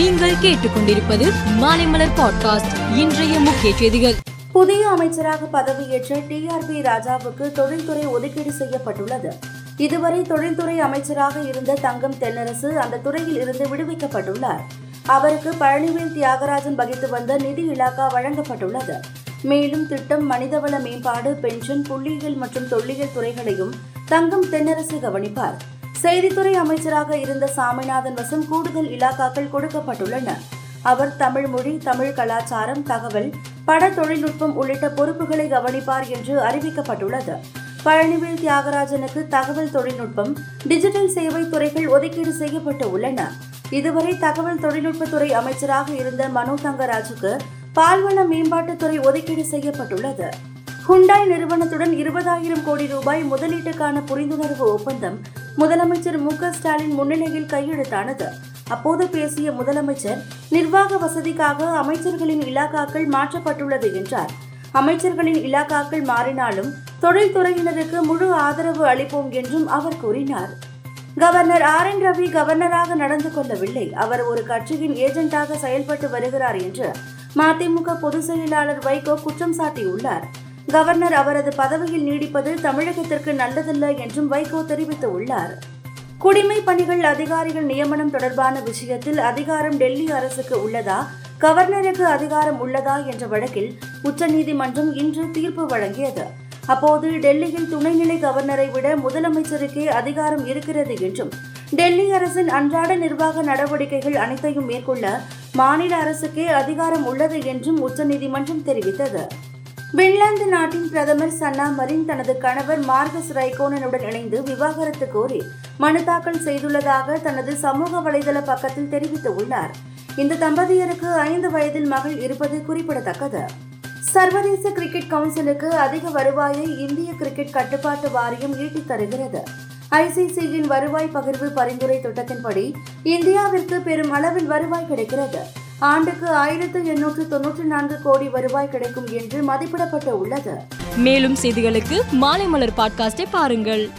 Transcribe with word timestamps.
நீங்கள் 0.00 0.34
கேட்டுக்கொண்டிருப்பது 0.34 1.32
மாலைமலர் 1.60 2.08
பாட்காஸ்ட். 2.16 2.96
இன்றைய 2.96 3.40
முக்கிய 3.40 3.76
செய்திகள். 3.76 4.14
புதிய 4.52 4.88
அமைச்சராக 4.88 5.46
பதவியேற்ற 5.52 6.22
டி 6.28 6.48
ஆர் 6.48 6.66
பி 6.66 6.80
ராஜாவுக்கு 6.80 7.52
தொழில்துறை 7.52 8.06
ஒதுக்கீடு 8.06 8.52
செய்யப்பட்டுள்ளது. 8.52 9.34
இதுவரை 9.76 10.22
தொழில்துறை 10.22 10.80
அமைச்சராக 10.80 11.40
இருந்த 11.40 11.74
தங்கம் 11.80 12.14
தென்னரசு 12.20 12.74
அந்த 12.74 12.96
துறையில் 12.96 13.40
இருந்து 13.40 13.68
விடுவிக்கப்பட்டுள்ளார். 13.68 14.60
அவருக்கு 15.06 15.50
பழனிவேல் 15.60 16.14
தியாகராஜன் 16.16 16.74
வகித்து 16.74 17.08
வந்த 17.08 17.36
நிதி 17.36 17.68
இலாக்கா 17.68 18.06
வழங்கப்பட்டுள்ளது. 18.10 18.94
மேலும் 19.42 19.88
திட்டம் 19.88 20.32
மனிதவள 20.32 20.82
மேம்பாடு 20.82 21.34
பென்ஷன் 21.34 21.86
புள்ளியியல் 21.88 22.36
மற்றும் 22.36 22.68
தொல்லியல் 22.68 23.12
துறைகளையும் 23.14 23.74
தங்கம் 24.08 24.44
தென்னரசு 24.44 25.00
கவனிப்பார். 25.00 25.78
செய்தித்துறை 26.02 26.52
அமைச்சராக 26.54 27.16
இருந்த 27.16 27.46
சாமிநாதன் 27.46 28.14
வசம் 28.14 28.48
கூடுதல் 28.48 28.88
இலாக்காக்கள் 28.88 29.52
கொடுக்கப்பட்டுள்ளன. 29.54 30.28
அவர் 30.82 31.16
தமிழ் 31.16 31.46
மொழி 31.46 31.72
தமிழ் 31.78 32.12
கலாச்சாரம் 32.12 32.82
தகவல் 32.82 33.30
பட 33.64 33.88
தொழில்நுட்பம் 33.90 34.56
உள்ளிட்ட 34.56 34.88
பொறுப்புகளை 34.88 35.48
கவனிப்பார் 35.48 36.06
என்று 36.08 36.34
அறிவிக்கப்பட்டுள்ளது. 36.40 37.34
பழனிவேல் 37.84 38.40
தியாகராஜனுக்கு 38.44 39.28
தகவல் 39.28 39.70
தொழில்நுட்பம் 39.70 40.36
டிஜிட்டல் 40.66 41.10
சேவை 41.10 41.48
துறைகள் 41.48 41.88
ஒதுக்கீடு 41.88 42.32
செய்யப்பட்டு 42.32 42.90
உள்ளன. 42.90 43.30
இதுவரை 43.70 44.18
தகவல் 44.18 44.58
தொழில்நுட்பத்துறை 44.58 45.30
அமைச்சராக 45.32 45.92
இருந்த 45.92 46.28
மனோ 46.28 46.54
தங்கராஜுக்கு 46.62 47.32
பால்வள 47.74 48.24
மேம்பாட்டுத்துறை 48.32 49.06
ஒதுக்கீடு 49.06 49.44
செய்யப்பட்டுள்ளது. 49.44 50.28
ஹுண்டாய் 50.88 51.26
நிறுவனத்துடன் 51.26 51.92
இருபதாயிரம் 51.92 52.64
கோடி 52.64 52.86
ரூபாய் 52.86 53.22
முதலீட்டுக்கான 53.24 54.02
புரிந்துணர்வு 54.10 54.66
ஒப்பந்தம் 54.76 55.18
முதலமைச்சர் 55.58 56.18
மு 56.18 56.36
க 56.36 56.52
ஸ்டாலின் 56.52 56.92
முன்னிலையில் 56.92 57.46
கையெழுத்தானது. 57.46 58.28
அப்போது 58.68 59.08
பேசிய 59.08 59.50
முதலமைச்சர் 59.50 60.22
நிர்வாக 60.50 60.96
வசதிக்காக 60.96 61.64
அமைச்சர்களின் 61.82 62.42
இலாக்காக்கள் 62.42 63.08
மாற்றப்பட்டுள்ளது 63.08 63.94
என்றார். 63.94 64.30
அமைச்சர்களின் 64.74 65.40
இலாக்காக்கள் 65.48 66.04
மாறினாலும் 66.04 66.72
தொழில்துறையினருக்கு 67.02 68.02
முழு 68.02 68.32
ஆதரவு 68.32 68.86
அளிப்போம் 68.86 69.30
என்றும் 69.30 69.68
அவர் 69.68 70.00
கூறினார். 70.00 70.48
கவர்னர் 71.18 71.62
ஆர் 71.62 71.86
என் 71.86 72.04
ரவி 72.04 72.32
கவர்னராக 72.32 72.94
நடந்து 72.94 73.32
கொள்ளவில்லை. 73.32 73.94
அவர் 73.94 74.22
ஒரு 74.22 74.46
கட்சியின் 74.46 74.94
ஏஜென்ட்டாக 74.94 75.54
செயல்பட்டு 75.54 76.10
வருகிறார் 76.10 76.56
என்று 76.56 76.92
மதிமுக 77.36 77.98
பொதுச் 78.00 78.22
செயலாளர் 78.22 78.84
வைகோ 78.84 79.22
குற்றம் 79.22 79.58
சாட்டியுள்ளார். 79.58 80.22
கவர்னர் 80.70 81.12
அவரது 81.12 81.52
பதவியில் 81.56 82.06
நீடிப்பது 82.08 82.50
தமிழகத்திற்கு 82.62 83.30
நல்லதல்ல 83.42 83.98
என்றும் 83.98 84.32
வைகோ 84.32 84.60
தெரிவித்துள்ளார். 84.68 85.52
குடிமை 86.18 86.60
பணிகள் 86.60 87.02
அதிகாரிகள் 87.04 87.64
நியமனம் 87.64 88.10
தொடர்பான 88.10 88.60
விஷயத்தில் 88.60 89.18
அதிகாரம் 89.18 89.76
டெல்லி 89.76 90.10
அரசுக்கு 90.10 90.68
உள்ளதா? 90.68 90.98
கவர்னருக்கு 91.40 92.02
அதிகாரம் 92.02 92.66
உள்ளதா? 92.66 93.06
என்ற 93.06 93.26
வழக்கில் 93.26 93.78
உச்சநீதிமன்றம் 94.02 94.94
இன்று 94.94 95.30
தீர்ப்பு 95.30 95.66
வழங்கியது. 95.66 96.24
அப்போது 96.66 97.10
டெல்லியில் 97.10 97.76
துணைநிலை 97.76 98.16
கவர்னரை 98.26 98.70
விட 98.70 98.96
முதலமைச்சருக்கே 98.96 99.86
அதிகாரம் 99.86 100.46
இருக்கிறது 100.46 100.96
என்றும் 101.00 101.32
டெல்லி 101.70 102.10
அரசின் 102.10 102.48
அன்றாட 102.48 102.96
நிர்வாக 102.96 103.42
நடவடிக்கைகள் 103.42 104.14
அனைத்தையும் 104.14 104.64
மேற்கொள்ள 104.64 105.20
மாநில 105.52 105.96
அரசுக்கே 105.96 106.46
அதிகாரம் 106.46 107.06
உள்ளது 107.06 107.44
என்றும் 107.44 107.80
உச்சநீதிமன்றம் 107.80 108.66
தெரிவித்தது. 108.66 109.24
பின்லாந்து 109.96 110.46
நாட்டின் 110.46 110.88
பிரதமர் 110.88 111.32
சன்னா 111.40 111.74
மரின் 111.74 112.04
தனது 112.04 112.38
கணவர் 112.38 112.78
மார்கஸ் 112.78 113.32
ரைகோனனுடன் 113.32 114.02
இணைந்து 114.02 114.42
விவாகரத்து 114.42 115.08
கோரி 115.08 115.42
மனு 115.78 116.04
தாக்கல் 116.04 116.44
செய்துள்ளதாக 116.44 117.22
தனது 117.22 117.56
சமூக 117.56 118.10
வலைதள 118.10 118.44
பக்கத்தில் 118.44 118.90
தெரிவித்துள்ளார். 118.90 119.72
இந்த 120.16 120.34
தம்பதியருக்கு 120.34 121.14
ஐந்து 121.14 121.50
வயதில் 121.50 121.86
மகள் 121.86 122.20
இருப்பது 122.20 122.64
குறிப்பிடத்தக்கது. 122.64 123.42
சர்வதேச 124.00 124.70
கிரிக்கெட் 124.70 125.10
கவுன்சிலுக்கு 125.10 125.64
அதிக 125.64 126.10
வருவாயை 126.10 126.78
இந்திய 126.78 127.12
கிரிக்கெட் 127.12 127.50
கட்டுப்பாட்டு 127.50 128.10
வாரியம் 128.10 128.58
ஈட்டித் 128.58 128.88
தருகிறது. 128.88 129.42
ஐசிசியின் 129.90 130.66
வருவாய் 130.66 131.10
பகிர்வு 131.14 131.46
பரிந்துரை 131.54 132.00
திட்டத்தின்படி 132.02 132.74
இந்தியாவிற்கு 133.04 133.80
பெரும் 133.80 134.10
அளவில் 134.10 134.46
வருவாய் 134.46 134.86
கிடைக்கிறது. 134.86 135.59
ஆண்டுக்கு 135.80 136.28
ஆயிரத்து 136.28 136.86
எண்ணூற்று 136.86 137.26
தொன்னூற்றி 137.30 137.62
நான்கு 137.62 138.02
கோடி 138.02 138.28
வருவாய் 138.28 138.68
கிடைக்கும் 138.68 139.06
என்று 139.06 139.42
மதிப்பிடப்பட்டு 139.42 140.10
உள்ளது 140.10 140.54
மேலும் 140.96 141.36
செய்திகளுக்கு 141.42 142.00
மாலைமலர் 142.20 142.72
பாட்காஸ்டை 142.76 143.26
பாருங்கள். 143.30 143.90